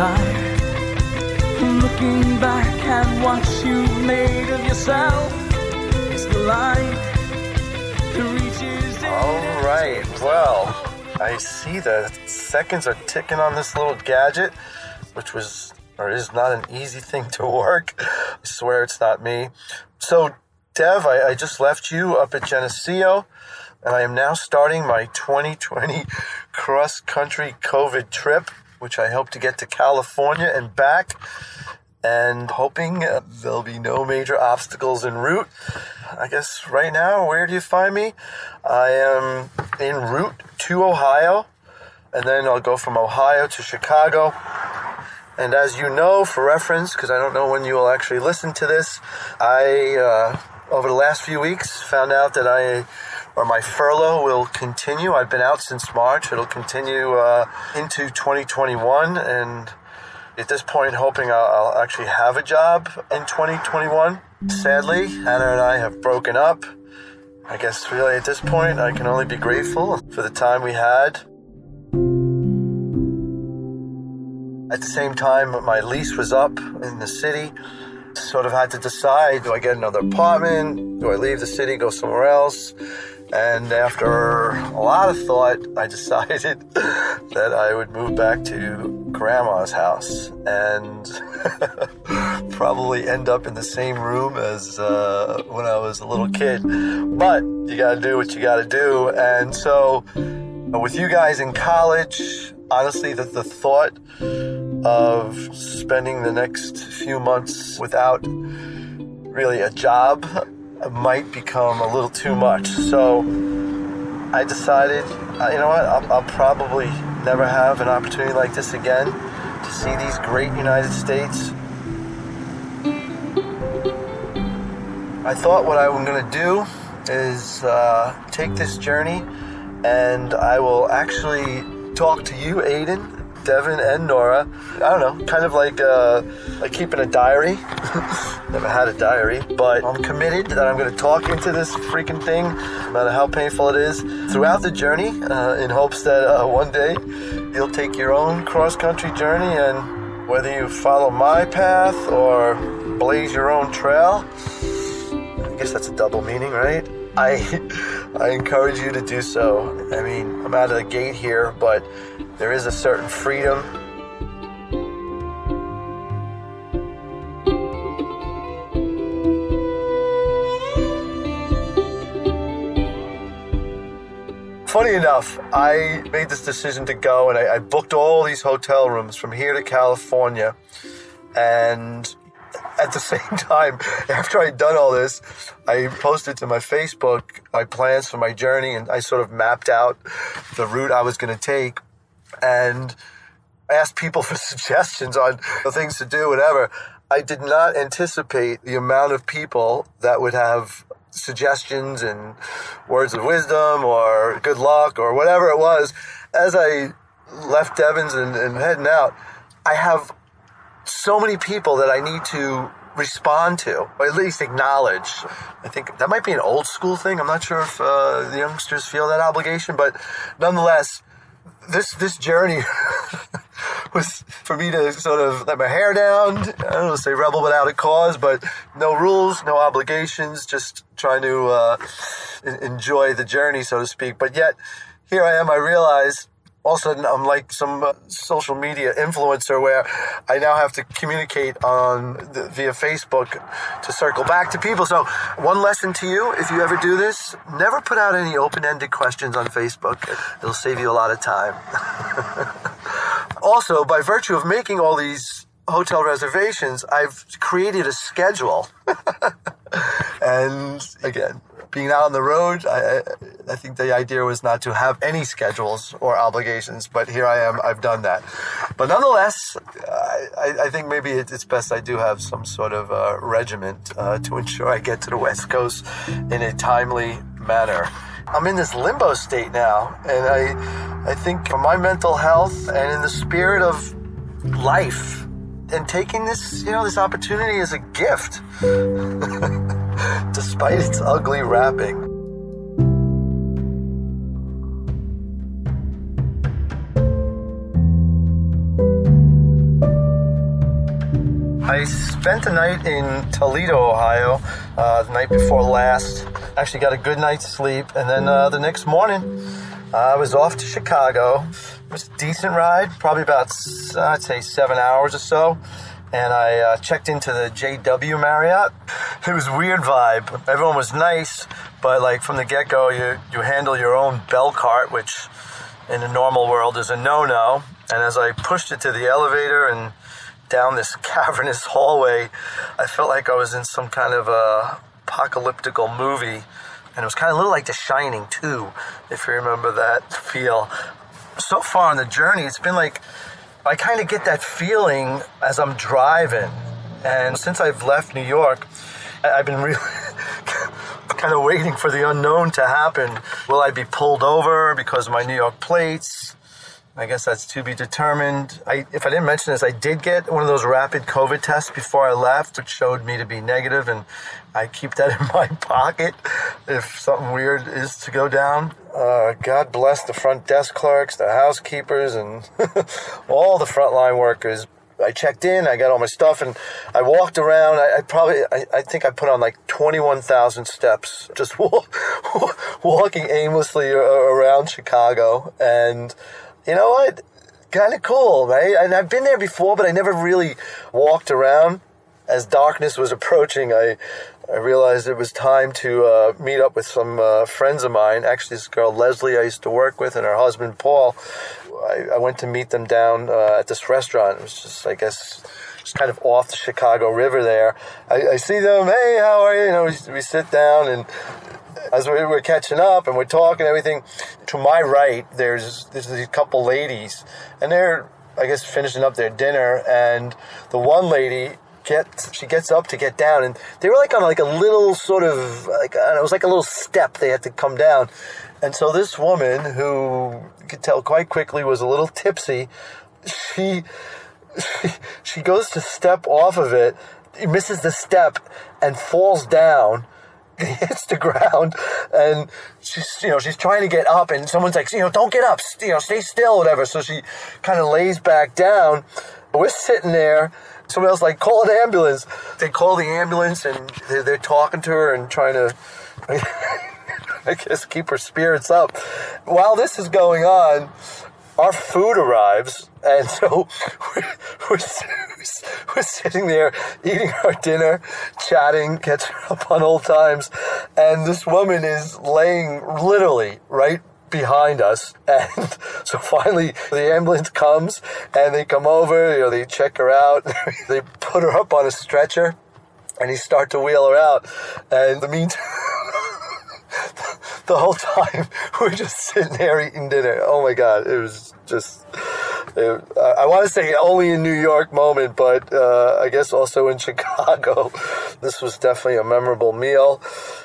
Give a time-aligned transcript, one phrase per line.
[0.00, 1.78] time.
[1.82, 5.30] Looking back at what you made of yourself
[6.10, 6.96] is the line
[9.04, 10.02] All right.
[10.22, 10.74] Well,
[11.20, 14.54] I see the seconds are ticking on this little gadget,
[15.12, 17.92] which was or is not an easy thing to work.
[17.98, 19.48] I swear it's not me.
[19.98, 20.30] So,
[20.74, 23.26] Dev, I, I just left you up at Geneseo,
[23.84, 26.04] and I am now starting my 2020
[26.52, 31.12] cross country COVID trip, which I hope to get to California and back.
[32.02, 35.48] And hoping uh, there'll be no major obstacles en route.
[36.18, 38.14] I guess right now, where do you find me?
[38.64, 41.46] I am en route to Ohio,
[42.12, 44.32] and then I'll go from Ohio to Chicago.
[45.36, 48.54] And as you know, for reference, because I don't know when you will actually listen
[48.54, 48.98] to this,
[49.38, 52.86] I, uh, over the last few weeks, found out that I,
[53.40, 55.14] or my furlough will continue.
[55.14, 56.30] I've been out since March.
[56.30, 59.16] It'll continue uh, into 2021.
[59.16, 59.70] And
[60.36, 64.20] at this point, hoping I'll, I'll actually have a job in 2021.
[64.48, 66.66] Sadly, Hannah and I have broken up.
[67.48, 70.74] I guess really at this point, I can only be grateful for the time we
[70.74, 71.22] had.
[74.70, 77.54] At the same time, my lease was up in the city.
[78.20, 81.00] Sort of had to decide do I get another apartment?
[81.00, 82.74] Do I leave the city, go somewhere else?
[83.32, 89.72] And after a lot of thought, I decided that I would move back to grandma's
[89.72, 91.04] house and
[92.52, 96.62] probably end up in the same room as uh, when I was a little kid.
[97.18, 99.10] But you gotta do what you gotta do.
[99.10, 103.98] And so, with you guys in college, honestly, the, the thought
[104.84, 110.26] of spending the next few months without really a job
[110.90, 112.66] might become a little too much.
[112.66, 113.20] So
[114.32, 115.04] I decided,
[115.40, 116.86] uh, you know what, I'll, I'll probably
[117.24, 121.50] never have an opportunity like this again to see these great United States.
[125.24, 126.66] I thought what I'm going to do
[127.12, 129.22] is uh, take this journey
[129.84, 131.62] and I will actually
[131.94, 133.19] talk to you, Aiden,
[133.50, 134.48] Devin, and Nora.
[134.76, 136.22] I don't know, kind of like uh,
[136.60, 137.54] like keeping a diary.
[138.54, 142.22] Never had a diary, but I'm committed that I'm going to talk into this freaking
[142.22, 144.02] thing, no matter how painful it is,
[144.32, 146.94] throughout the journey, uh, in hopes that uh, one day
[147.52, 152.54] you'll take your own cross country journey, and whether you follow my path or
[153.00, 154.24] blaze your own trail,
[154.62, 156.88] I guess that's a double meaning, right?
[157.16, 157.30] I
[158.20, 159.88] I encourage you to do so.
[159.92, 161.84] I mean, I'm out of the gate here, but
[162.40, 163.62] there is a certain freedom.
[174.66, 178.88] Funny enough, I made this decision to go and I, I booked all these hotel
[178.88, 180.56] rooms from here to California.
[181.36, 182.14] And
[182.80, 183.78] at the same time,
[184.08, 185.20] after I'd done all this,
[185.68, 189.68] I posted to my Facebook my plans for my journey and I sort of mapped
[189.68, 189.98] out
[190.56, 191.80] the route I was going to take
[192.42, 192.94] and
[193.70, 195.38] asked people for suggestions on
[195.72, 196.70] things to do, whatever.
[197.10, 202.36] I did not anticipate the amount of people that would have suggestions and
[202.88, 205.92] words of wisdom or good luck or whatever it was.
[206.32, 206.92] As I
[207.32, 209.14] left Devin's and, and heading out,
[209.66, 210.12] I have
[210.84, 215.08] so many people that I need to respond to, or at least acknowledge.
[215.64, 217.20] I think that might be an old school thing.
[217.20, 219.96] I'm not sure if uh, the youngsters feel that obligation, but
[220.38, 221.02] nonetheless,
[221.68, 222.60] this this journey
[223.94, 226.38] was for me to sort of let my hair down.
[226.38, 228.44] I don't want to say rebel without a cause, but
[228.76, 231.76] no rules, no obligations, just trying to uh,
[232.62, 234.18] enjoy the journey, so to speak.
[234.18, 234.54] But yet,
[235.08, 235.50] here I am.
[235.50, 236.28] I realize
[236.62, 239.86] all of a sudden I'm like some uh, social media influencer where
[240.28, 243.30] I now have to communicate on the, via Facebook
[243.82, 244.84] to circle back to people.
[244.86, 245.04] So
[245.38, 249.36] one lesson to you, if you ever do this, never put out any open-ended questions
[249.36, 250.02] on Facebook.
[250.38, 251.54] It'll save you a lot of time.
[253.42, 258.68] also, by virtue of making all these hotel reservations, I've created a schedule.
[260.22, 261.40] and again,
[261.70, 263.02] being out on the road, I,
[263.48, 267.38] I think the idea was not to have any schedules or obligations, but here I
[267.44, 268.22] am, I've done that.
[268.76, 269.56] But nonetheless,
[269.88, 274.18] I, I think maybe it's best I do have some sort of uh, regiment uh,
[274.20, 277.88] to ensure I get to the West Coast in a timely manner.
[278.26, 282.92] I'm in this limbo state now, and I, I think for my mental health and
[282.92, 283.94] in the spirit of
[284.44, 285.26] life,
[285.72, 288.40] and taking this, you know, this opportunity as a gift,
[290.40, 291.96] despite its ugly wrapping.
[301.62, 304.40] I spent the night in Toledo, Ohio,
[304.78, 306.26] uh, the night before last.
[306.56, 309.44] Actually, got a good night's sleep, and then uh, the next morning,
[309.92, 311.44] I was off to Chicago.
[311.86, 313.52] It was a decent ride, probably about
[313.94, 315.58] I'd say seven hours or so.
[316.12, 318.72] And I uh, checked into the JW Marriott.
[319.26, 320.48] It was weird vibe.
[320.48, 321.46] Everyone was nice,
[321.80, 325.28] but like from the get-go, you you handle your own bell cart, which
[325.88, 327.62] in the normal world is a no-no.
[327.92, 329.92] And as I pushed it to the elevator and
[330.48, 332.28] down this cavernous hallway,
[332.78, 336.44] I felt like I was in some kind of a apocalyptical movie.
[336.96, 338.72] And it was kind of a little like The Shining too,
[339.10, 340.68] if you remember that feel.
[341.38, 343.00] So far on the journey, it's been like
[343.64, 346.50] I kind of get that feeling as I'm driving.
[347.04, 348.66] And since I've left New York,
[349.22, 349.76] I've been really
[351.08, 353.18] kind of waiting for the unknown to happen.
[353.50, 356.36] Will I be pulled over because of my New York plates?
[356.96, 358.60] I guess that's to be determined.
[358.66, 361.70] I, if I didn't mention this, I did get one of those rapid COVID tests
[361.70, 364.04] before I left, which showed me to be negative, and
[364.54, 366.14] I keep that in my pocket
[366.66, 368.74] if something weird is to go down.
[368.94, 372.48] Uh, God bless the front desk clerks, the housekeepers, and
[373.28, 374.66] all the frontline workers.
[375.02, 376.56] I checked in, I got all my stuff, and
[376.94, 377.76] I walked around.
[377.76, 381.88] I, I probably, I, I, think I put on like 21,000 steps just walk,
[382.82, 385.54] walking aimlessly around Chicago.
[385.58, 386.14] And
[386.66, 387.22] you know what?
[387.70, 388.74] Kind of cool, right?
[388.78, 390.54] And I've been there before, but I never really
[390.92, 391.80] walked around.
[392.28, 393.96] As darkness was approaching, I
[394.52, 398.24] I realized it was time to uh, meet up with some uh, friends of mine.
[398.24, 401.14] Actually, this girl Leslie I used to work with, and her husband Paul.
[401.88, 404.38] I, I went to meet them down uh, at this restaurant.
[404.38, 405.42] It was just, I guess,
[405.94, 407.76] kind of off the Chicago River there.
[408.08, 408.86] I, I see them.
[408.86, 409.64] Hey, how are you?
[409.66, 411.06] You know, we, we sit down and
[411.92, 414.02] as we're catching up and we're talking everything,
[414.46, 417.24] to my right there's there's a couple ladies,
[417.60, 420.34] and they're I guess finishing up their dinner, and
[420.70, 424.22] the one lady gets she gets up to get down, and they were like on
[424.22, 427.42] like a little sort of like know, it was like a little step they had
[427.42, 428.08] to come down,
[428.62, 432.68] and so this woman who you could tell quite quickly was a little tipsy,
[433.26, 433.82] she
[435.22, 436.96] she, goes to step off of it,
[437.48, 438.38] misses the step,
[438.82, 440.04] and falls down
[440.60, 441.74] hits the ground
[442.12, 442.50] and
[442.82, 445.42] she's you know she's trying to get up and someone's like you know don't get
[445.42, 446.84] up you know stay still whatever.
[446.84, 447.22] So she
[447.62, 449.04] kind of lays back down.
[449.54, 450.52] We're sitting there.
[450.88, 452.26] Someone else like call an ambulance.
[452.58, 455.74] They call the ambulance and they're, they're talking to her and trying to
[457.46, 458.96] i guess keep her spirits up.
[459.46, 460.90] While this is going on
[461.58, 463.68] our food arrives, and so
[464.16, 464.22] we're,
[464.70, 464.78] we're,
[465.96, 466.72] we're, sitting there
[467.04, 468.00] eating our dinner,
[468.48, 470.50] chatting, catching up on old times,
[470.96, 474.00] and this woman is laying literally right
[474.30, 475.14] behind us.
[475.26, 475.50] And
[476.04, 478.00] so finally the ambulance comes
[478.34, 480.44] and they come over, you know, they check her out,
[480.88, 482.56] they put her up on a stretcher
[483.20, 484.46] and they start to wheel her out.
[484.90, 485.60] And the meantime,
[487.70, 488.48] the whole time
[488.80, 490.40] we're just sitting there eating dinner.
[490.42, 492.04] Oh my God, it was just.
[492.76, 496.88] It, I want to say only in New York moment, but uh, I guess also
[496.88, 497.92] in Chicago.
[498.40, 500.20] This was definitely a memorable meal.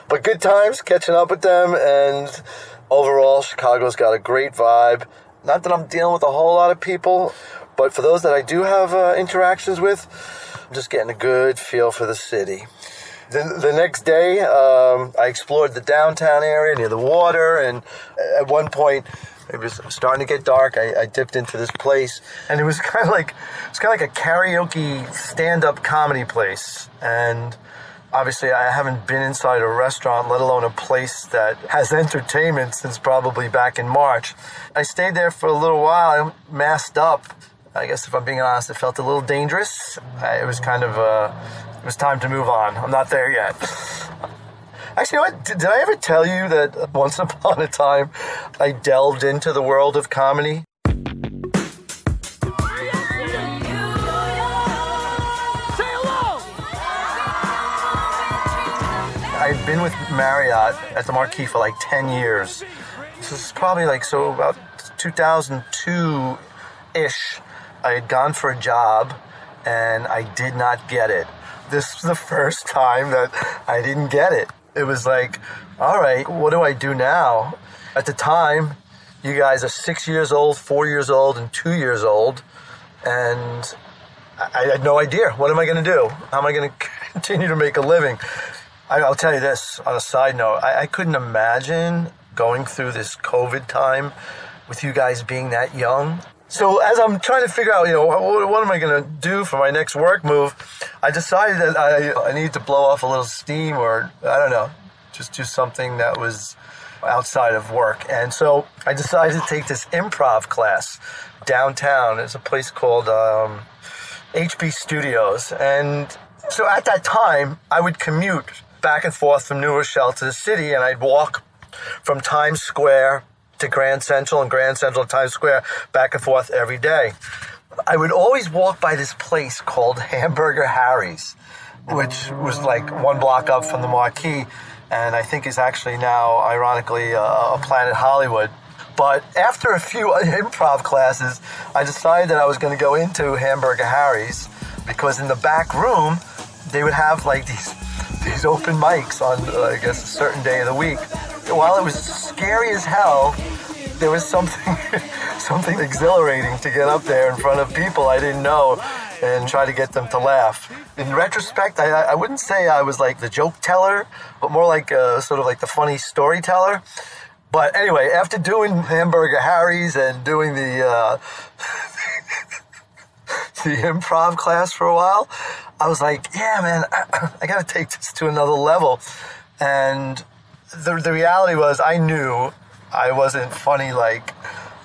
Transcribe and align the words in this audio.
But 0.10 0.24
good 0.24 0.42
times 0.42 0.82
catching 0.82 1.14
up 1.14 1.30
with 1.30 1.42
them, 1.42 1.76
and 1.76 2.42
overall, 2.90 3.44
Chicago's 3.44 3.96
got 3.96 4.14
a 4.14 4.20
great 4.20 4.54
vibe. 4.54 5.06
Not 5.46 5.62
that 5.64 5.72
I'm 5.72 5.86
dealing 5.86 6.14
with 6.14 6.24
a 6.24 6.32
whole 6.32 6.56
lot 6.56 6.72
of 6.72 6.80
people, 6.80 7.34
but 7.78 7.94
for 7.94 8.02
those 8.02 8.24
that 8.24 8.34
I 8.34 8.42
do 8.42 8.64
have 8.64 8.96
uh, 8.96 9.14
interactions 9.16 9.80
with, 9.80 10.08
I'm 10.68 10.74
just 10.74 10.90
getting 10.90 11.12
a 11.12 11.18
good 11.18 11.60
feel 11.60 11.92
for 11.92 12.08
the 12.08 12.16
city. 12.16 12.64
The, 13.32 13.58
the 13.60 13.74
next 13.74 14.06
day, 14.06 14.42
um, 14.42 15.14
I 15.20 15.28
explored 15.28 15.74
the 15.74 15.82
downtown 15.82 16.44
area 16.44 16.76
near 16.76 16.90
the 16.90 16.98
water, 16.98 17.58
and 17.58 17.82
at 18.40 18.48
one 18.48 18.70
point, 18.70 19.06
it 19.50 19.58
was 19.58 19.80
starting 19.90 20.26
to 20.26 20.32
get 20.32 20.44
dark. 20.44 20.78
I, 20.78 21.02
I 21.02 21.06
dipped 21.06 21.36
into 21.36 21.58
this 21.58 21.72
place, 21.72 22.22
and 22.50 22.60
it 22.60 22.64
was 22.64 22.80
kind 22.82 23.08
of 23.08 23.12
like 23.12 23.34
it's 23.70 23.80
kind 23.80 23.94
of 23.94 24.00
like 24.00 24.10
a 24.10 24.20
karaoke 24.20 25.12
stand-up 25.14 25.84
comedy 25.84 26.26
place, 26.26 26.90
and 27.02 27.56
obviously 28.14 28.52
I 28.52 28.72
haven't 28.72 29.08
been 29.08 29.22
inside 29.22 29.62
a 29.62 29.68
restaurant, 29.68 30.30
let 30.30 30.40
alone 30.40 30.64
a 30.64 30.70
place 30.70 31.26
that 31.26 31.58
has 31.70 31.92
entertainment 31.92 32.76
since 32.76 32.98
probably 32.98 33.50
back 33.50 33.78
in 33.78 33.88
March. 33.88 34.34
I 34.76 34.84
stayed 34.84 35.16
there 35.16 35.32
for 35.32 35.48
a 35.48 35.58
little 35.58 35.82
while. 35.82 36.34
I 36.50 36.54
masked 36.56 36.98
up. 36.98 37.26
I 37.76 37.88
guess 37.88 38.08
if 38.08 38.16
I'm 38.16 38.24
being 38.24 38.40
honest, 38.40 38.70
it 38.70 38.76
felt 38.76 38.98
a 39.00 39.04
little 39.04 39.22
dangerous. 39.22 40.00
It 40.22 40.46
was 40.46 40.62
kind 40.62 40.82
of 40.82 40.98
uh, 40.98 41.34
it 41.86 41.90
was 41.90 41.96
time 41.96 42.20
to 42.20 42.28
move 42.28 42.50
on. 42.50 42.76
I'm 42.78 42.90
not 42.90 43.12
there 43.12 43.32
yet. 43.32 43.56
Actually, 44.98 45.20
you 45.20 45.30
know 45.30 45.40
did, 45.44 45.60
did 45.60 45.68
I 45.68 45.82
ever 45.82 45.96
tell 45.96 46.26
you 46.26 46.50
that 46.50 46.92
once 46.96 47.20
upon 47.26 47.62
a 47.62 47.68
time 47.68 48.10
I 48.60 48.72
delved 48.72 49.24
into 49.24 49.54
the 49.54 49.62
world 49.62 49.96
of 49.96 50.10
comedy? 50.10 50.64
I'd 59.38 59.64
been 59.68 59.84
with 59.84 59.94
Marriott 60.10 60.76
at 60.96 61.06
the 61.06 61.14
Marquis 61.14 61.46
for 61.46 61.60
like 61.60 61.76
10 61.82 62.10
years. 62.10 62.64
This 63.18 63.32
is 63.32 63.52
probably 63.52 63.86
like, 63.86 64.04
so 64.04 64.34
about 64.34 64.58
2002 64.98 66.38
ish. 66.96 67.42
I 67.84 67.92
had 67.92 68.08
gone 68.08 68.34
for 68.34 68.50
a 68.50 68.58
job 68.58 69.14
and 69.68 70.08
I 70.08 70.24
did 70.34 70.56
not 70.56 70.90
get 70.90 71.12
it 71.12 71.28
this 71.70 71.96
was 71.96 72.04
the 72.04 72.16
first 72.16 72.68
time 72.68 73.12
that 73.12 73.32
I 73.68 73.82
didn't 73.82 74.12
get 74.12 74.32
it. 74.34 74.50
It 74.76 74.84
was 74.84 75.06
like, 75.06 75.40
all 75.80 76.00
right, 76.00 76.28
what 76.28 76.52
do 76.52 76.62
I 76.62 76.74
do 76.74 76.94
now? 76.94 77.58
At 77.96 78.06
the 78.06 78.14
time, 78.14 78.76
you 79.24 79.38
guys 79.38 79.64
are 79.64 79.70
six 79.70 80.08
years 80.08 80.32
old, 80.32 80.58
four 80.58 80.88
years 80.88 81.10
old, 81.10 81.38
and 81.38 81.52
two 81.52 81.74
years 81.74 82.04
old. 82.04 82.44
And 83.06 83.76
I 84.38 84.66
had 84.72 84.84
no 84.84 85.00
idea. 85.00 85.32
What 85.32 85.52
am 85.52 85.60
I 85.60 85.66
going 85.66 85.84
to 85.84 85.92
do? 85.92 86.10
How 86.32 86.40
am 86.40 86.46
I 86.46 86.52
going 86.52 86.70
to 86.80 86.88
continue 87.12 87.48
to 87.48 87.56
make 87.56 87.78
a 87.78 87.82
living? 87.82 88.20
I'll 88.90 89.16
tell 89.16 89.34
you 89.34 89.40
this 89.40 89.80
on 89.80 89.96
a 89.96 90.00
side 90.00 90.36
note 90.36 90.58
I, 90.58 90.82
I 90.82 90.86
couldn't 90.86 91.16
imagine 91.16 92.10
going 92.36 92.66
through 92.66 92.92
this 92.92 93.16
COVID 93.16 93.68
time 93.68 94.12
with 94.70 94.84
you 94.84 94.94
guys 94.94 95.24
being 95.24 95.50
that 95.50 95.74
young. 95.74 96.20
So 96.48 96.78
as 96.82 97.00
I'm 97.00 97.20
trying 97.20 97.44
to 97.44 97.52
figure 97.52 97.74
out, 97.74 97.88
you 97.88 97.94
know, 97.94 98.06
what, 98.06 98.22
what 98.22 98.64
am 98.64 98.72
I 98.72 98.78
going 98.78 99.04
to 99.04 99.10
do 99.10 99.46
for 99.46 99.58
my 99.58 99.72
next 99.72 99.96
work 99.96 100.24
move, 100.24 100.56
I 101.02 101.12
decided 101.12 101.58
that 101.58 101.78
I, 101.78 102.14
I 102.30 102.34
needed 102.34 102.54
to 102.54 102.60
blow 102.60 102.86
off 102.86 103.04
a 103.04 103.08
little 103.08 103.24
steam 103.24 103.78
or, 103.78 104.12
I 104.22 104.38
don't 104.38 104.52
know, 104.52 104.70
just 105.12 105.34
do 105.34 105.44
something 105.44 105.98
that 105.98 106.20
was 106.20 106.56
outside 107.04 107.54
of 107.54 107.72
work. 107.72 108.06
And 108.10 108.34
so 108.34 108.68
I 108.86 108.94
decided 108.94 109.42
to 109.42 109.48
take 109.48 109.68
this 109.68 109.86
improv 109.86 110.50
class 110.50 111.00
downtown. 111.46 112.20
It's 112.20 112.36
a 112.36 112.40
place 112.40 112.72
called 112.72 113.10
um, 113.10 113.62
HB 114.34 114.72
Studios. 114.74 115.52
And 115.52 116.16
so 116.50 116.68
at 116.70 116.86
that 116.86 117.04
time, 117.04 117.60
I 117.72 117.82
would 117.82 118.00
commute 118.00 118.46
back 118.82 119.04
and 119.04 119.14
forth 119.14 119.48
from 119.48 119.62
New 119.62 119.74
Rochelle 119.74 120.14
to 120.14 120.26
the 120.26 120.34
city, 120.34 120.74
and 120.74 120.84
I'd 120.84 121.02
walk 121.02 121.44
from 122.04 122.22
Times 122.22 122.62
Square 122.62 123.24
to 123.60 123.68
Grand 123.68 124.04
Central 124.04 124.42
and 124.42 124.50
Grand 124.50 124.78
Central 124.78 125.06
Times 125.06 125.34
Square 125.34 125.64
back 125.92 126.14
and 126.14 126.24
forth 126.24 126.50
every 126.52 126.78
day. 126.78 127.14
I 127.88 127.98
would 127.98 128.12
always 128.12 128.50
walk 128.50 128.80
by 128.80 128.96
this 128.96 129.14
place 129.14 129.62
called 129.62 130.00
Hamburger 130.14 130.68
Harry's, 130.68 131.36
which 131.90 132.30
was 132.32 132.62
like 132.62 132.90
one 133.04 133.20
block 133.20 133.50
up 133.50 133.66
from 133.66 133.82
the 133.82 133.88
Marquis, 133.88 134.46
and 134.92 135.16
I 135.16 135.24
think 135.24 135.48
is 135.48 135.58
actually 135.58 135.98
now, 135.98 136.40
ironically, 136.40 137.14
uh, 137.14 137.22
a 137.22 137.60
Planet 137.62 137.96
Hollywood. 137.96 138.50
But 138.96 139.24
after 139.38 139.72
a 139.72 139.80
few 139.80 140.08
improv 140.24 140.84
classes, 140.84 141.42
I 141.76 141.84
decided 141.84 142.30
that 142.30 142.38
I 142.38 142.46
was 142.46 142.58
going 142.58 142.76
to 142.78 142.82
go 142.82 142.96
into 142.96 143.36
Hamburger 143.36 143.86
Harry's 143.86 144.48
because 144.88 145.20
in 145.20 145.28
the 145.28 145.36
back 145.36 145.74
room, 145.74 146.18
they 146.72 146.84
would 146.84 146.94
have 146.94 147.26
like 147.26 147.46
these 147.46 147.74
these 148.24 148.44
open 148.44 148.76
mics 148.76 149.22
on, 149.22 149.38
uh, 149.54 149.76
I 149.76 149.78
guess, 149.78 150.04
a 150.04 150.08
certain 150.08 150.44
day 150.44 150.60
of 150.62 150.66
the 150.66 150.74
week. 150.74 150.98
While 151.48 151.78
it 151.78 151.84
was 151.84 152.25
scary 152.36 152.72
as 152.72 152.84
hell, 152.84 153.34
there 154.00 154.12
was 154.12 154.26
something 154.26 154.76
something 155.40 155.80
exhilarating 155.80 156.58
to 156.60 156.70
get 156.70 156.90
up 156.90 157.04
there 157.04 157.32
in 157.32 157.38
front 157.38 157.62
of 157.62 157.74
people 157.74 158.10
I 158.10 158.20
didn't 158.20 158.44
know 158.44 158.78
and 159.24 159.48
try 159.48 159.66
to 159.66 159.72
get 159.72 159.94
them 159.94 160.10
to 160.10 160.20
laugh. 160.20 160.70
In 160.98 161.16
retrospect, 161.16 161.80
I, 161.80 162.12
I 162.12 162.16
wouldn't 162.16 162.42
say 162.42 162.68
I 162.68 162.82
was 162.82 163.00
like 163.00 163.22
the 163.22 163.30
joke 163.30 163.54
teller, 163.62 164.06
but 164.42 164.52
more 164.52 164.68
like 164.68 164.92
uh, 164.92 165.22
sort 165.22 165.40
of 165.40 165.46
like 165.46 165.62
the 165.62 165.68
funny 165.68 165.98
storyteller. 165.98 166.82
But 167.54 167.74
anyway, 167.74 168.10
after 168.14 168.38
doing 168.38 168.80
Hamburger 168.80 169.40
Harry's 169.40 169.96
and 169.96 170.26
doing 170.26 170.56
the 170.56 170.86
uh, 170.86 171.18
the 173.64 173.78
improv 173.92 174.36
class 174.36 174.74
for 174.74 174.88
a 174.88 174.94
while, 174.94 175.30
I 175.80 175.88
was 175.88 176.02
like, 176.02 176.28
yeah, 176.36 176.60
man, 176.62 176.84
I, 176.92 177.32
I 177.42 177.48
got 177.48 177.66
to 177.66 177.74
take 177.74 177.92
this 177.92 178.12
to 178.12 178.28
another 178.28 178.52
level. 178.52 179.00
And 179.58 180.22
the, 180.84 181.00
the 181.02 181.14
reality 181.14 181.56
was, 181.56 181.80
I 181.80 181.98
knew 181.98 182.52
I 182.94 183.12
wasn't 183.12 183.52
funny, 183.54 183.92
like, 183.92 184.32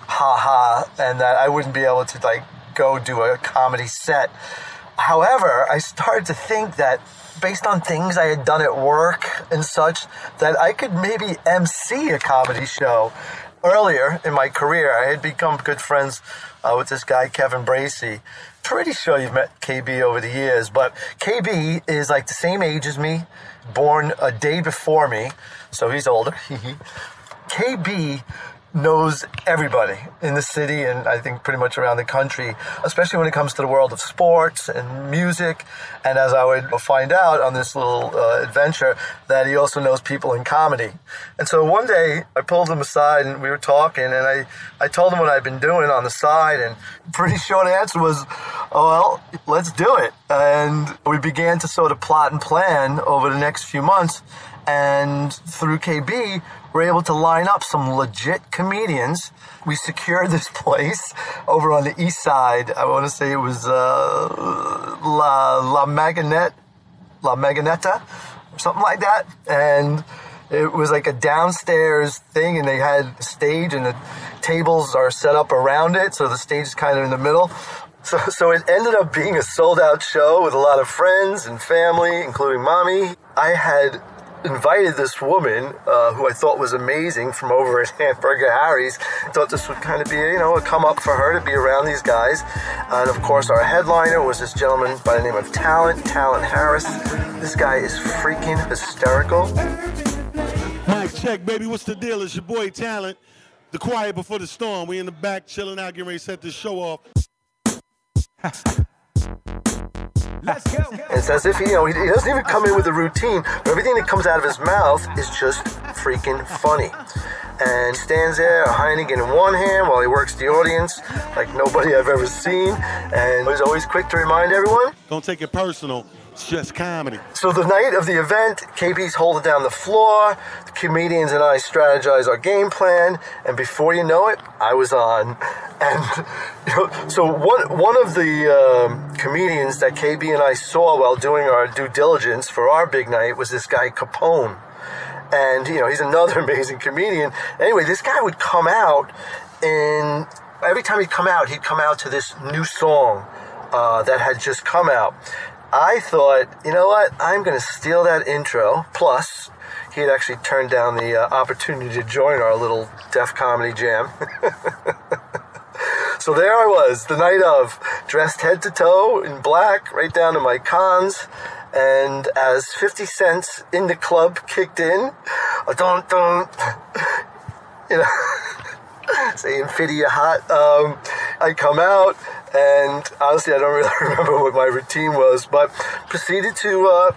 ha 0.09 0.37
ha, 0.37 0.90
and 0.99 1.20
that 1.20 1.37
I 1.37 1.49
wouldn't 1.49 1.75
be 1.75 1.85
able 1.85 2.04
to, 2.04 2.18
like, 2.23 2.42
go 2.75 2.99
do 2.99 3.23
a 3.23 3.37
comedy 3.38 3.87
set. 3.87 4.30
However, 4.97 5.66
I 5.70 5.78
started 5.78 6.26
to 6.26 6.35
think 6.35 6.76
that 6.76 7.00
based 7.40 7.66
on 7.66 7.80
things 7.80 8.18
I 8.18 8.26
had 8.26 8.44
done 8.44 8.61
at 8.61 8.76
work 8.76 9.25
and 9.50 9.64
such, 9.64 10.04
that 10.38 10.59
I 10.59 10.73
could 10.73 10.92
maybe 10.94 11.37
MC 11.47 12.11
a 12.11 12.18
comedy 12.18 12.66
show. 12.66 13.12
Earlier 13.62 14.20
in 14.25 14.32
my 14.32 14.49
career, 14.49 14.92
I 14.92 15.11
had 15.11 15.23
become 15.23 15.59
good 15.59 15.80
friends 15.80 16.23
uh, 16.64 16.75
with 16.76 16.88
this 16.88 17.04
guy, 17.04 17.28
Kevin 17.28 17.64
Bracey. 17.64 18.20
Pretty 18.62 18.92
sure 18.92 19.18
you've 19.18 19.35
met 19.35 19.61
KB 19.61 20.00
over 20.02 20.20
the 20.20 20.30
years, 20.30 20.70
but 20.70 20.94
KB 21.18 21.82
is 21.88 22.09
like 22.11 22.26
the 22.26 22.35
same 22.35 22.62
age 22.62 22.87
as 22.87 22.99
me, 22.99 23.23
born 23.75 24.12
a 24.20 24.32
day 24.32 24.61
before 24.61 25.09
me, 25.09 25.30
so 25.71 25.91
he's 25.91 26.07
older. 26.07 26.33
KB 27.49 28.23
knows 28.73 29.25
everybody 29.47 29.99
in 30.23 30.35
the 30.35 30.43
city 30.43 30.85
and 30.85 31.09
I 31.09 31.19
think 31.19 31.43
pretty 31.43 31.59
much 31.59 31.77
around 31.77 31.97
the 31.97 32.05
country, 32.05 32.55
especially 32.85 33.19
when 33.19 33.27
it 33.27 33.33
comes 33.33 33.53
to 33.55 33.62
the 33.62 33.69
world 33.69 33.93
of 33.93 34.00
sports 34.00 34.69
and 34.69 35.11
music. 35.11 35.65
And 36.05 36.19
as 36.19 36.33
I 36.33 36.45
would 36.45 36.69
find 36.81 37.12
out 37.12 37.41
on 37.41 37.53
this 37.55 37.75
little 37.75 38.12
uh, 38.15 38.43
adventure, 38.43 38.97
that 39.29 39.47
he 39.47 39.57
also 39.57 39.81
knows 39.81 40.00
people 40.00 40.33
in 40.35 40.45
comedy. 40.45 40.93
And 41.39 41.49
so 41.49 41.65
one 41.65 41.87
day 41.87 42.25
I 42.37 42.43
pulled 42.43 42.69
him 42.69 42.81
aside 42.81 43.27
and 43.27 43.43
we 43.43 43.50
were 43.50 43.59
talking 43.59 44.05
and 44.05 44.15
I, 44.15 44.47
I 44.81 44.89
told 44.89 45.12
him 45.12 45.19
what 45.19 45.29
I'd 45.29 45.45
been 45.45 45.59
doing 45.59 45.91
on 45.91 46.05
the 46.05 46.11
side 46.11 46.61
and 46.61 46.77
pretty 47.12 47.39
short 47.39 47.67
answer 47.67 48.00
was, 48.00 48.25
oh, 48.73 49.21
well, 49.21 49.23
let's 49.47 49.73
do 49.73 49.97
it. 49.97 50.12
And 50.29 50.97
we 51.05 51.19
began 51.19 51.59
to 51.59 51.69
sort 51.69 51.91
of 51.91 52.00
plot 52.00 52.31
and 52.31 52.41
plan 52.41 53.00
over 53.00 53.31
the 53.31 53.39
next 53.39 53.65
few 53.65 53.83
months. 53.83 54.23
And 54.67 55.33
through 55.33 55.79
KB, 55.79 56.43
we're 56.73 56.83
able 56.83 57.02
to 57.02 57.12
line 57.12 57.49
up 57.49 57.64
some 57.64 57.90
legit 57.90 58.50
comedians. 58.50 59.33
We 59.67 59.75
secured 59.75 60.31
this 60.31 60.49
place 60.55 61.14
over 61.49 61.73
on 61.73 61.85
the 61.85 62.00
east 62.00 62.23
side. 62.23 62.71
I 62.73 62.85
want 62.87 63.07
to 63.07 63.11
say 63.11 63.33
it 63.33 63.37
was 63.37 63.67
uh, 63.67 64.99
La 65.02 65.59
La 65.59 65.87
Maganette, 65.87 66.52
La 67.23 67.37
Maganetta, 67.37 68.02
or 68.52 68.59
something 68.59 68.83
like 68.83 69.00
that. 69.00 69.26
And 69.49 70.05
it 70.50 70.73
was 70.73 70.90
like 70.90 71.07
a 71.07 71.12
downstairs 71.12 72.19
thing, 72.19 72.59
and 72.59 72.67
they 72.67 72.79
had 72.79 73.14
a 73.19 73.23
stage, 73.23 73.73
and 73.73 73.87
the 73.87 73.97
tables 74.40 74.95
are 74.95 75.11
set 75.11 75.37
up 75.37 75.52
around 75.52 75.95
it, 75.95 76.14
so 76.14 76.29
the 76.29 76.37
stage 76.37 76.67
is 76.67 76.75
kind 76.75 76.99
of 76.99 77.05
in 77.05 77.11
the 77.11 77.19
middle. 77.19 77.50
So, 78.02 78.19
so 78.29 78.50
it 78.50 78.62
ended 78.69 78.95
up 78.95 79.14
being 79.14 79.37
a 79.37 79.43
sold 79.43 79.79
out 79.79 80.02
show 80.02 80.43
with 80.43 80.55
a 80.55 80.59
lot 80.59 80.81
of 80.81 80.88
friends 80.88 81.47
and 81.47 81.61
family, 81.61 82.23
including 82.23 82.62
mommy. 82.62 83.14
I 83.37 83.50
had 83.50 84.02
invited 84.44 84.97
this 84.97 85.20
woman 85.20 85.73
uh, 85.87 86.12
who 86.14 86.28
I 86.28 86.32
thought 86.32 86.59
was 86.59 86.73
amazing 86.73 87.32
from 87.32 87.52
over 87.52 87.80
at 87.80 87.90
Hamburger 87.99 88.50
Harry's. 88.50 88.97
Thought 89.32 89.50
this 89.50 89.68
would 89.68 89.78
kind 89.78 90.02
of 90.02 90.11
be, 90.11 90.16
you 90.16 90.38
know, 90.38 90.56
a 90.56 90.61
come 90.61 90.85
up 90.85 91.00
for 91.00 91.14
her 91.14 91.38
to 91.38 91.44
be 91.44 91.52
around 91.52 91.87
these 91.87 92.02
guys. 92.02 92.42
And 92.90 93.09
of 93.11 93.20
course, 93.23 93.50
our 93.50 93.62
headliner 93.62 94.23
was 94.23 94.40
this 94.40 94.52
gentleman 94.52 94.99
by 95.04 95.16
the 95.16 95.23
name 95.23 95.37
of 95.37 95.50
Talent, 95.52 96.04
Talent 96.04 96.44
Harris. 96.44 96.85
This 97.40 97.56
guy 97.56 97.76
is 97.76 97.92
freaking 97.92 98.68
hysterical. 98.68 99.47
Mike, 100.87 101.14
check, 101.14 101.44
baby. 101.44 101.66
What's 101.66 101.85
the 101.85 101.94
deal? 101.94 102.23
It's 102.23 102.35
your 102.35 102.42
boy 102.44 102.70
Talent. 102.70 103.18
The 103.70 103.78
quiet 103.78 104.14
before 104.14 104.38
the 104.38 104.47
storm. 104.47 104.88
We 104.88 104.99
in 104.99 105.06
the 105.06 105.12
back 105.12 105.47
chilling 105.47 105.78
out, 105.78 105.94
getting 105.94 106.06
ready 106.06 106.18
to 106.18 106.25
set 106.25 106.40
this 106.40 106.54
show 106.54 106.78
off. 106.80 107.00
Let's 110.54 110.76
go. 110.76 110.85
It's 111.11 111.30
as 111.30 111.47
if 111.47 111.59
he, 111.59 111.66
you 111.66 111.73
know, 111.73 111.87
he, 111.87 111.95
he 111.95 112.07
doesn't 112.07 112.28
even 112.28 112.45
come 112.45 112.66
in 112.66 112.75
with 112.75 112.87
a 112.87 112.92
routine, 112.92 113.42
but 113.42 113.69
everything 113.69 113.95
that 113.95 114.07
comes 114.09 114.26
out 114.26 114.38
of 114.38 114.45
his 114.45 114.59
mouth 114.59 115.07
is 115.19 115.28
just 115.38 115.64
freaking 115.95 116.47
funny. 116.59 116.90
And 117.61 117.95
he 117.95 118.02
stands 118.02 118.38
there, 118.38 118.64
a 118.64 118.69
Heineken 118.69 119.23
in 119.23 119.37
one 119.37 119.54
hand 119.54 119.88
while 119.88 120.00
he 120.00 120.07
works 120.07 120.35
the 120.35 120.47
audience 120.47 120.99
like 121.37 121.52
nobody 121.54 121.95
I've 121.95 122.09
ever 122.09 122.26
seen. 122.26 122.75
And 123.14 123.47
he's 123.49 123.61
always 123.61 123.85
quick 123.85 124.09
to 124.09 124.16
remind 124.16 124.52
everyone. 124.52 124.92
Don't 125.09 125.23
take 125.23 125.42
it 125.42 125.52
personal. 125.52 126.07
It's 126.40 126.49
just 126.49 126.75
comedy. 126.75 127.18
So 127.35 127.52
the 127.52 127.66
night 127.66 127.92
of 127.92 128.06
the 128.06 128.18
event, 128.18 128.61
KB's 128.75 129.16
holding 129.16 129.42
down 129.42 129.62
the 129.62 129.68
floor. 129.68 130.38
The 130.64 130.73
comedians 130.73 131.32
and 131.32 131.42
I 131.42 131.59
strategize 131.59 132.26
our 132.26 132.38
game 132.38 132.70
plan, 132.70 133.18
and 133.44 133.59
before 133.59 133.92
you 133.92 134.02
know 134.02 134.28
it, 134.28 134.38
I 134.59 134.73
was 134.73 134.90
on. 134.92 135.37
And 135.82 136.26
you 136.66 136.76
know, 136.76 137.09
so 137.09 137.25
one 137.25 137.78
one 137.78 137.97
of 138.04 138.14
the 138.14 138.32
um, 138.52 139.14
comedians 139.16 139.80
that 139.80 139.94
KB 139.94 140.30
and 140.30 140.42
I 140.42 140.52
saw 140.52 141.00
while 141.00 141.16
doing 141.16 141.44
our 141.44 141.66
due 141.66 141.88
diligence 141.88 142.50
for 142.50 142.68
our 142.68 142.87
big 142.87 143.09
night 143.09 143.38
was 143.38 143.49
this 143.49 143.66
guy 143.66 143.88
Capone. 143.88 144.59
And 145.32 145.66
you 145.66 145.80
know, 145.80 145.88
he's 145.88 146.00
another 146.00 146.40
amazing 146.44 146.80
comedian. 146.80 147.32
Anyway, 147.59 147.85
this 147.85 148.02
guy 148.02 148.20
would 148.20 148.38
come 148.38 148.68
out 148.68 149.11
and 149.62 150.26
every 150.62 150.82
time 150.82 151.00
he'd 151.00 151.11
come 151.11 151.26
out, 151.26 151.49
he'd 151.49 151.62
come 151.62 151.80
out 151.80 151.99
to 152.00 152.11
this 152.11 152.35
new 152.52 152.64
song 152.64 153.26
uh, 153.73 154.02
that 154.02 154.20
had 154.20 154.40
just 154.40 154.64
come 154.64 154.90
out. 154.90 155.14
I 155.73 156.00
thought, 156.00 156.49
you 156.65 156.73
know 156.73 156.89
what? 156.89 157.12
I'm 157.21 157.45
going 157.45 157.57
to 157.57 157.65
steal 157.65 158.03
that 158.05 158.27
intro. 158.27 158.87
Plus, 158.93 159.50
he 159.95 160.00
had 160.00 160.11
actually 160.11 160.39
turned 160.39 160.71
down 160.71 160.97
the 160.97 161.17
uh, 161.17 161.29
opportunity 161.29 161.95
to 161.95 162.03
join 162.03 162.41
our 162.41 162.57
little 162.57 162.89
Def 163.12 163.35
Comedy 163.35 163.73
Jam. 163.73 164.09
so 166.19 166.35
there 166.35 166.55
I 166.55 166.67
was, 166.67 167.07
the 167.07 167.17
night 167.17 167.43
of, 167.43 167.79
dressed 168.09 168.41
head 168.41 168.62
to 168.62 168.71
toe 168.71 169.23
in 169.23 169.41
black, 169.43 169.93
right 169.93 170.12
down 170.12 170.35
to 170.35 170.41
my 170.41 170.59
cons. 170.59 171.29
And 171.73 172.27
as 172.37 172.67
50 172.73 173.07
Cents 173.07 173.62
in 173.73 173.87
the 173.87 173.95
club 173.95 174.41
kicked 174.49 174.81
in, 174.81 175.12
a 175.69 175.75
don't, 175.75 176.09
don't, 176.09 176.50
you 177.91 177.99
know, 177.99 178.05
saying 179.37 179.69
Fiddy 179.69 180.03
hot, 180.03 180.50
um, 180.50 180.99
I 181.41 181.55
come 181.55 181.79
out 181.79 182.17
and 182.54 183.04
honestly, 183.21 183.52
I 183.52 183.59
don't 183.59 183.75
really 183.75 183.90
remember 184.00 184.42
what 184.42 184.54
my 184.54 184.64
routine 184.64 185.12
was, 185.12 185.47
but 185.47 185.71
proceeded 186.09 186.57
to 186.57 186.87
uh, 186.87 187.12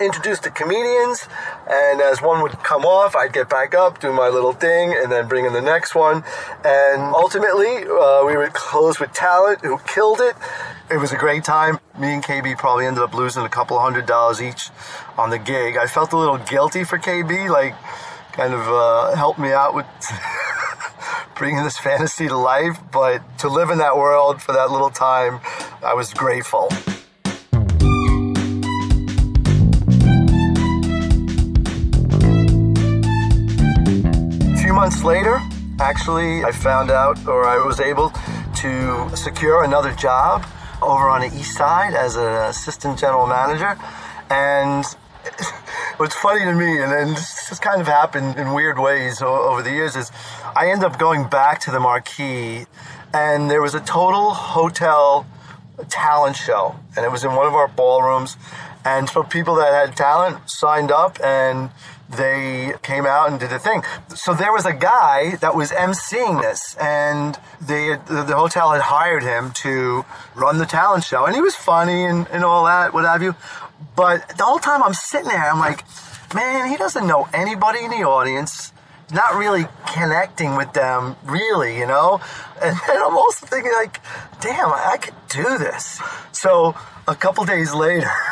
introduce 0.00 0.40
the 0.40 0.50
comedians. 0.50 1.28
And 1.68 2.00
as 2.00 2.22
one 2.22 2.42
would 2.42 2.52
come 2.62 2.84
off, 2.84 3.14
I'd 3.14 3.32
get 3.32 3.48
back 3.48 3.74
up, 3.74 4.00
do 4.00 4.12
my 4.12 4.28
little 4.28 4.52
thing, 4.52 4.94
and 4.96 5.10
then 5.10 5.28
bring 5.28 5.44
in 5.44 5.52
the 5.52 5.62
next 5.62 5.94
one. 5.94 6.24
And 6.64 7.02
ultimately, 7.14 7.84
uh, 7.84 8.24
we 8.24 8.36
would 8.36 8.52
close 8.52 8.98
with 8.98 9.12
Talent, 9.12 9.60
who 9.60 9.78
killed 9.86 10.20
it. 10.20 10.34
It 10.90 10.98
was 10.98 11.12
a 11.12 11.16
great 11.16 11.44
time. 11.44 11.78
Me 11.98 12.14
and 12.14 12.22
KB 12.22 12.56
probably 12.58 12.86
ended 12.86 13.02
up 13.02 13.14
losing 13.14 13.44
a 13.44 13.48
couple 13.48 13.78
hundred 13.78 14.06
dollars 14.06 14.42
each 14.42 14.70
on 15.16 15.30
the 15.30 15.38
gig. 15.38 15.76
I 15.76 15.86
felt 15.86 16.12
a 16.12 16.18
little 16.18 16.38
guilty 16.38 16.84
for 16.84 16.98
KB, 16.98 17.48
like, 17.48 17.74
kind 18.32 18.54
of 18.54 18.60
uh, 18.68 19.14
helped 19.16 19.38
me 19.38 19.52
out 19.52 19.74
with. 19.74 19.86
bringing 21.36 21.62
this 21.64 21.78
fantasy 21.88 22.28
to 22.28 22.36
life, 22.36 22.78
but 22.92 23.22
to 23.38 23.48
live 23.48 23.70
in 23.70 23.78
that 23.78 23.96
world 23.96 24.42
for 24.42 24.52
that 24.52 24.70
little 24.70 24.90
time, 24.90 25.40
I 25.82 25.94
was 25.94 26.12
grateful. 26.12 26.68
Few 34.62 34.74
months 34.74 35.04
later, 35.04 35.40
actually, 35.80 36.44
I 36.44 36.52
found 36.52 36.90
out 36.90 37.26
or 37.26 37.44
I 37.44 37.64
was 37.64 37.80
able 37.80 38.12
to 38.56 39.10
secure 39.16 39.64
another 39.64 39.92
job 39.92 40.46
over 40.80 41.08
on 41.08 41.20
the 41.20 41.28
east 41.28 41.56
side 41.56 41.94
as 41.94 42.16
an 42.16 42.24
assistant 42.24 42.98
general 42.98 43.26
manager. 43.26 43.76
And 44.30 44.84
what's 45.96 46.14
funny 46.14 46.44
to 46.44 46.54
me, 46.54 46.80
and, 46.80 46.92
and 46.92 47.16
this 47.16 47.58
kind 47.60 47.80
of 47.80 47.86
happened 47.86 48.36
in 48.36 48.52
weird 48.52 48.78
ways 48.78 49.22
over 49.22 49.62
the 49.62 49.70
years, 49.70 49.96
is 49.96 50.10
I 50.54 50.70
ended 50.70 50.84
up 50.84 50.98
going 50.98 51.28
back 51.28 51.60
to 51.62 51.70
the 51.70 51.80
Marquis, 51.80 52.66
and 53.14 53.50
there 53.50 53.62
was 53.62 53.74
a 53.74 53.80
total 53.80 54.30
hotel 54.32 55.26
talent 55.88 56.36
show, 56.36 56.76
and 56.94 57.04
it 57.06 57.10
was 57.10 57.24
in 57.24 57.34
one 57.34 57.46
of 57.46 57.54
our 57.54 57.68
ballrooms. 57.68 58.36
And 58.84 59.08
so 59.08 59.22
people 59.22 59.54
that 59.56 59.72
had 59.72 59.96
talent 59.96 60.50
signed 60.50 60.90
up 60.90 61.18
and 61.22 61.70
they 62.10 62.74
came 62.82 63.06
out 63.06 63.30
and 63.30 63.40
did 63.40 63.52
a 63.52 63.58
thing. 63.58 63.82
So 64.14 64.34
there 64.34 64.52
was 64.52 64.66
a 64.66 64.72
guy 64.74 65.36
that 65.36 65.54
was 65.54 65.70
emceeing 65.70 66.42
this, 66.42 66.76
and 66.76 67.38
they 67.60 67.96
the, 68.06 68.24
the 68.24 68.36
hotel 68.36 68.72
had 68.72 68.82
hired 68.82 69.22
him 69.22 69.52
to 69.62 70.04
run 70.34 70.58
the 70.58 70.66
talent 70.66 71.04
show, 71.04 71.24
and 71.24 71.34
he 71.34 71.40
was 71.40 71.54
funny 71.54 72.04
and, 72.04 72.28
and 72.28 72.44
all 72.44 72.66
that, 72.66 72.92
what 72.92 73.04
have 73.04 73.22
you. 73.22 73.34
But 73.96 74.36
the 74.36 74.44
whole 74.44 74.58
time 74.58 74.82
I'm 74.82 74.94
sitting 74.94 75.28
there, 75.28 75.50
I'm 75.50 75.58
like, 75.58 75.84
man, 76.34 76.68
he 76.68 76.76
doesn't 76.76 77.06
know 77.06 77.28
anybody 77.32 77.84
in 77.84 77.90
the 77.90 78.04
audience. 78.04 78.71
Not 79.12 79.34
really 79.34 79.66
connecting 79.92 80.56
with 80.56 80.72
them, 80.72 81.16
really, 81.24 81.78
you 81.78 81.86
know? 81.86 82.20
And 82.62 82.76
then 82.86 82.96
I'm 82.96 83.16
also 83.16 83.46
thinking, 83.46 83.72
like, 83.72 84.00
damn, 84.40 84.72
I 84.72 84.96
could 85.00 85.14
do 85.28 85.58
this. 85.58 86.00
So 86.32 86.74
a 87.06 87.14
couple 87.14 87.44
days 87.44 87.74
later, 87.74 88.10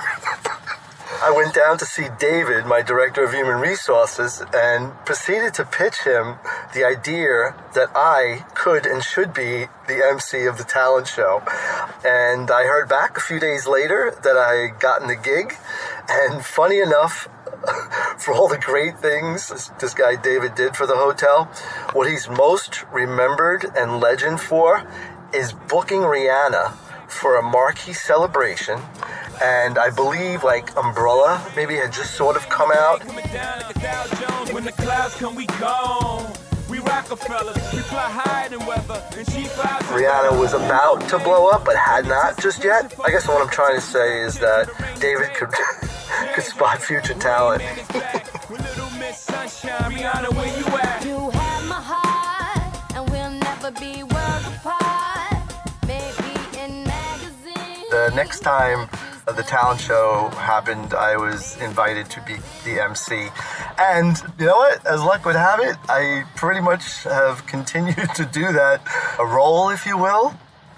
I 1.22 1.32
went 1.32 1.52
down 1.52 1.76
to 1.78 1.84
see 1.84 2.06
David, 2.18 2.64
my 2.64 2.80
director 2.80 3.22
of 3.22 3.34
human 3.34 3.60
resources, 3.60 4.42
and 4.54 4.94
proceeded 5.04 5.52
to 5.54 5.66
pitch 5.66 5.98
him 6.04 6.36
the 6.72 6.82
idea 6.82 7.54
that 7.74 7.90
I 7.94 8.46
could 8.54 8.86
and 8.86 9.04
should 9.04 9.34
be 9.34 9.66
the 9.86 10.02
MC 10.02 10.46
of 10.46 10.56
the 10.56 10.64
talent 10.64 11.08
show. 11.08 11.42
And 12.06 12.50
I 12.50 12.64
heard 12.64 12.88
back 12.88 13.18
a 13.18 13.20
few 13.20 13.38
days 13.38 13.66
later 13.66 14.16
that 14.22 14.38
I 14.38 14.68
gotten 14.78 15.08
the 15.08 15.16
gig. 15.16 15.56
And 16.08 16.42
funny 16.42 16.78
enough, 16.80 17.28
for 18.20 18.34
all 18.34 18.48
the 18.48 18.58
great 18.58 18.98
things 18.98 19.48
this, 19.48 19.68
this 19.80 19.94
guy 19.94 20.16
David 20.16 20.54
did 20.54 20.76
for 20.76 20.86
the 20.86 20.96
hotel, 20.96 21.44
what 21.92 22.08
he's 22.08 22.28
most 22.28 22.84
remembered 22.92 23.64
and 23.76 24.00
legend 24.00 24.40
for 24.40 24.86
is 25.32 25.52
booking 25.52 26.00
Rihanna 26.00 26.74
for 27.08 27.36
a 27.36 27.42
Marquis 27.42 27.94
celebration. 27.94 28.80
And 29.42 29.78
I 29.78 29.90
believe 29.90 30.44
like 30.44 30.76
Umbrella 30.76 31.44
maybe 31.56 31.76
had 31.76 31.92
just 31.92 32.14
sort 32.14 32.36
of 32.36 32.48
come 32.48 32.70
out. 32.72 33.02
Coming 36.80 37.02
down 37.02 37.04
like 37.04 37.10
a 37.10 37.16
Dow 37.16 37.20
Jones. 37.20 37.20
When 37.20 37.20
the 37.20 37.20
clouds 37.20 37.20
come, 37.20 37.44
we 37.44 37.46
gone. 37.46 37.54
We 37.54 37.60
Rockefellers, 37.60 37.72
we 37.72 37.78
fly 37.80 38.10
higher 38.10 38.48
than 38.48 38.66
weather, 38.66 39.04
and 39.16 39.30
she 39.30 39.44
flies. 39.44 39.82
Rihanna 39.82 40.40
was 40.40 40.52
about 40.54 41.08
to 41.08 41.18
blow 41.18 41.48
up, 41.48 41.64
but 41.64 41.76
had 41.76 42.06
not 42.06 42.40
just 42.40 42.64
yet. 42.64 42.94
I 43.04 43.10
guess 43.10 43.28
what 43.28 43.42
I'm 43.42 43.50
trying 43.50 43.76
to 43.76 43.80
say 43.80 44.22
is 44.22 44.38
that 44.38 44.68
David 45.00 45.34
could 45.34 45.50
could 46.34 46.44
spot 46.44 46.80
future 46.82 47.14
talent. 47.14 47.62
With 48.50 48.62
little 48.62 48.90
Miss 48.98 49.18
Sunshine, 49.18 49.92
Rihanna, 49.92 50.34
where 50.34 50.58
you 50.58 50.66
at? 50.78 51.04
You 51.04 51.30
have 51.30 51.68
my 51.68 51.80
heart, 51.82 52.94
and 52.94 53.10
we'll 53.10 53.30
never 53.30 53.70
be 53.72 54.02
worlds 54.02 54.46
apart. 54.56 55.54
Maybe 55.86 56.32
in 56.58 56.84
magazines. 56.84 57.90
The 57.90 58.12
next 58.14 58.40
time 58.40 58.88
the 59.32 59.42
talent 59.42 59.80
show 59.80 60.28
happened, 60.34 60.94
I 60.94 61.16
was 61.16 61.60
invited 61.60 62.08
to 62.10 62.20
be 62.22 62.36
the 62.64 62.82
MC. 62.82 63.28
And 63.78 64.16
you 64.38 64.46
know 64.46 64.56
what? 64.56 64.86
As 64.86 65.02
luck 65.02 65.24
would 65.24 65.36
have 65.36 65.60
it, 65.60 65.76
I 65.88 66.24
pretty 66.36 66.60
much 66.60 67.04
have 67.04 67.46
continued 67.46 68.14
to 68.14 68.24
do 68.24 68.52
that, 68.52 68.80
a 69.18 69.26
role, 69.26 69.70
if 69.70 69.86
you 69.86 69.96
will, 69.96 70.34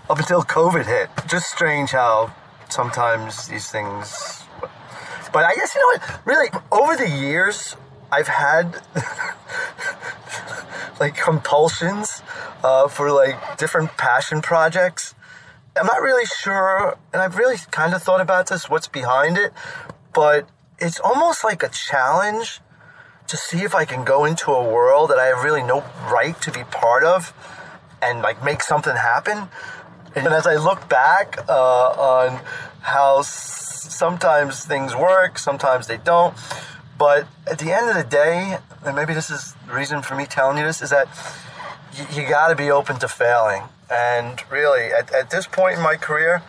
up 0.08 0.18
until 0.18 0.42
COVID 0.42 0.86
hit. 0.86 1.10
Just 1.26 1.50
strange 1.50 1.90
how 1.90 2.32
sometimes 2.68 3.48
these 3.48 3.70
things. 3.70 4.44
But 5.32 5.44
I 5.44 5.54
guess, 5.54 5.74
you 5.74 5.80
know 5.80 5.98
what? 5.98 6.26
Really, 6.26 6.50
over 6.70 6.96
the 6.96 7.08
years, 7.08 7.76
I've 8.10 8.28
had 8.28 8.82
like 11.00 11.16
compulsions 11.16 12.22
uh, 12.62 12.88
for 12.88 13.10
like 13.10 13.56
different 13.56 13.96
passion 13.96 14.42
projects. 14.42 15.14
I'm 15.74 15.86
not 15.86 16.02
really 16.02 16.26
sure, 16.26 16.98
and 17.12 17.22
I've 17.22 17.36
really 17.38 17.56
kind 17.70 17.94
of 17.94 18.02
thought 18.02 18.20
about 18.20 18.48
this, 18.48 18.68
what's 18.68 18.88
behind 18.88 19.38
it, 19.38 19.52
but 20.12 20.46
it's 20.78 21.00
almost 21.00 21.44
like 21.44 21.62
a 21.62 21.68
challenge 21.68 22.60
to 23.28 23.36
see 23.38 23.62
if 23.62 23.74
I 23.74 23.86
can 23.86 24.04
go 24.04 24.26
into 24.26 24.50
a 24.50 24.62
world 24.62 25.08
that 25.10 25.18
I 25.18 25.26
have 25.26 25.42
really 25.42 25.62
no 25.62 25.82
right 26.10 26.38
to 26.42 26.50
be 26.50 26.64
part 26.64 27.04
of 27.04 27.32
and 28.02 28.20
like 28.20 28.44
make 28.44 28.62
something 28.62 28.94
happen. 28.94 29.48
And 30.14 30.26
as 30.26 30.46
I 30.46 30.56
look 30.56 30.90
back 30.90 31.38
uh, 31.48 31.88
on 31.88 32.40
how 32.82 33.20
s- 33.20 33.86
sometimes 33.88 34.66
things 34.66 34.94
work, 34.94 35.38
sometimes 35.38 35.86
they 35.86 35.96
don't, 35.96 36.36
but 36.98 37.26
at 37.46 37.58
the 37.58 37.72
end 37.72 37.88
of 37.88 37.96
the 37.96 38.04
day, 38.04 38.58
and 38.84 38.94
maybe 38.94 39.14
this 39.14 39.30
is 39.30 39.54
the 39.66 39.72
reason 39.72 40.02
for 40.02 40.16
me 40.16 40.26
telling 40.26 40.58
you 40.58 40.64
this, 40.64 40.82
is 40.82 40.90
that 40.90 41.08
you, 41.96 42.22
you 42.22 42.28
got 42.28 42.48
to 42.48 42.54
be 42.54 42.70
open 42.70 42.98
to 42.98 43.08
failing. 43.08 43.62
And 43.92 44.40
really, 44.50 44.90
at, 44.92 45.12
at 45.12 45.30
this 45.30 45.46
point 45.46 45.76
in 45.76 45.82
my 45.82 45.96
career, 45.96 46.42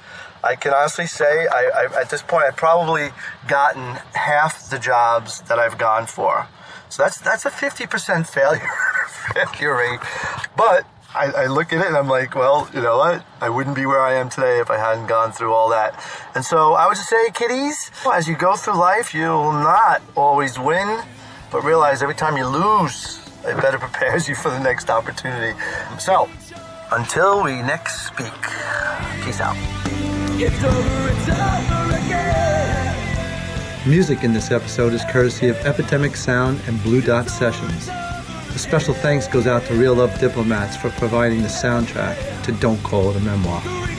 I 0.43 0.55
can 0.55 0.73
honestly 0.73 1.07
say, 1.07 1.47
I, 1.47 1.69
I, 1.75 2.01
at 2.01 2.09
this 2.09 2.21
point, 2.21 2.45
I've 2.45 2.55
probably 2.55 3.09
gotten 3.47 3.95
half 4.13 4.69
the 4.69 4.79
jobs 4.79 5.41
that 5.41 5.59
I've 5.59 5.77
gone 5.77 6.05
for. 6.05 6.47
So 6.89 7.03
that's 7.03 7.19
that's 7.19 7.45
a 7.45 7.49
50% 7.49 8.27
failure, 8.27 8.61
failure 9.33 9.75
rate. 9.75 9.99
But 10.55 10.85
I, 11.15 11.31
I 11.31 11.45
look 11.47 11.73
at 11.73 11.81
it 11.81 11.87
and 11.87 11.97
I'm 11.97 12.07
like, 12.07 12.35
well, 12.35 12.69
you 12.73 12.81
know 12.81 12.97
what? 12.97 13.25
I 13.41 13.49
wouldn't 13.49 13.75
be 13.75 13.85
where 13.85 14.01
I 14.01 14.15
am 14.15 14.29
today 14.29 14.59
if 14.59 14.69
I 14.69 14.77
hadn't 14.77 15.07
gone 15.07 15.31
through 15.31 15.53
all 15.53 15.69
that. 15.69 16.01
And 16.35 16.43
so 16.43 16.73
I 16.73 16.87
would 16.87 16.95
just 16.95 17.09
say, 17.09 17.31
kiddies, 17.31 17.91
as 18.11 18.27
you 18.27 18.35
go 18.35 18.55
through 18.55 18.77
life, 18.77 19.13
you'll 19.13 19.53
not 19.53 20.01
always 20.15 20.57
win, 20.57 21.03
but 21.51 21.63
realize 21.63 22.01
every 22.01 22.15
time 22.15 22.37
you 22.37 22.47
lose, 22.47 23.19
it 23.45 23.59
better 23.61 23.77
prepares 23.87 24.27
you 24.27 24.35
for 24.35 24.49
the 24.49 24.59
next 24.59 24.89
opportunity. 24.89 25.57
So, 25.99 26.29
until 26.95 27.43
we 27.43 27.61
next 27.63 28.07
speak, 28.07 28.31
peace 29.23 29.41
out. 29.41 29.55
It's 30.35 30.63
over, 30.63 31.09
it's 31.09 31.29
over 31.29 31.95
again. 32.05 32.95
Music 33.89 34.23
in 34.23 34.31
this 34.33 34.51
episode 34.51 34.93
is 34.93 35.03
courtesy 35.09 35.49
of 35.49 35.57
Epidemic 35.65 36.15
Sound 36.15 36.61
and 36.67 36.81
Blue 36.83 37.01
Dot 37.01 37.29
Sessions. 37.29 37.89
A 37.89 38.59
special 38.59 38.93
thanks 38.93 39.27
goes 39.27 39.47
out 39.47 39.65
to 39.65 39.73
Real 39.73 39.95
Love 39.95 40.19
Diplomats 40.19 40.77
for 40.77 40.91
providing 40.91 41.41
the 41.41 41.47
soundtrack 41.47 42.43
to 42.43 42.51
Don't 42.53 42.81
Call 42.83 43.09
It 43.09 43.17
a 43.17 43.19
Memoir. 43.21 43.61
Three 43.61 43.95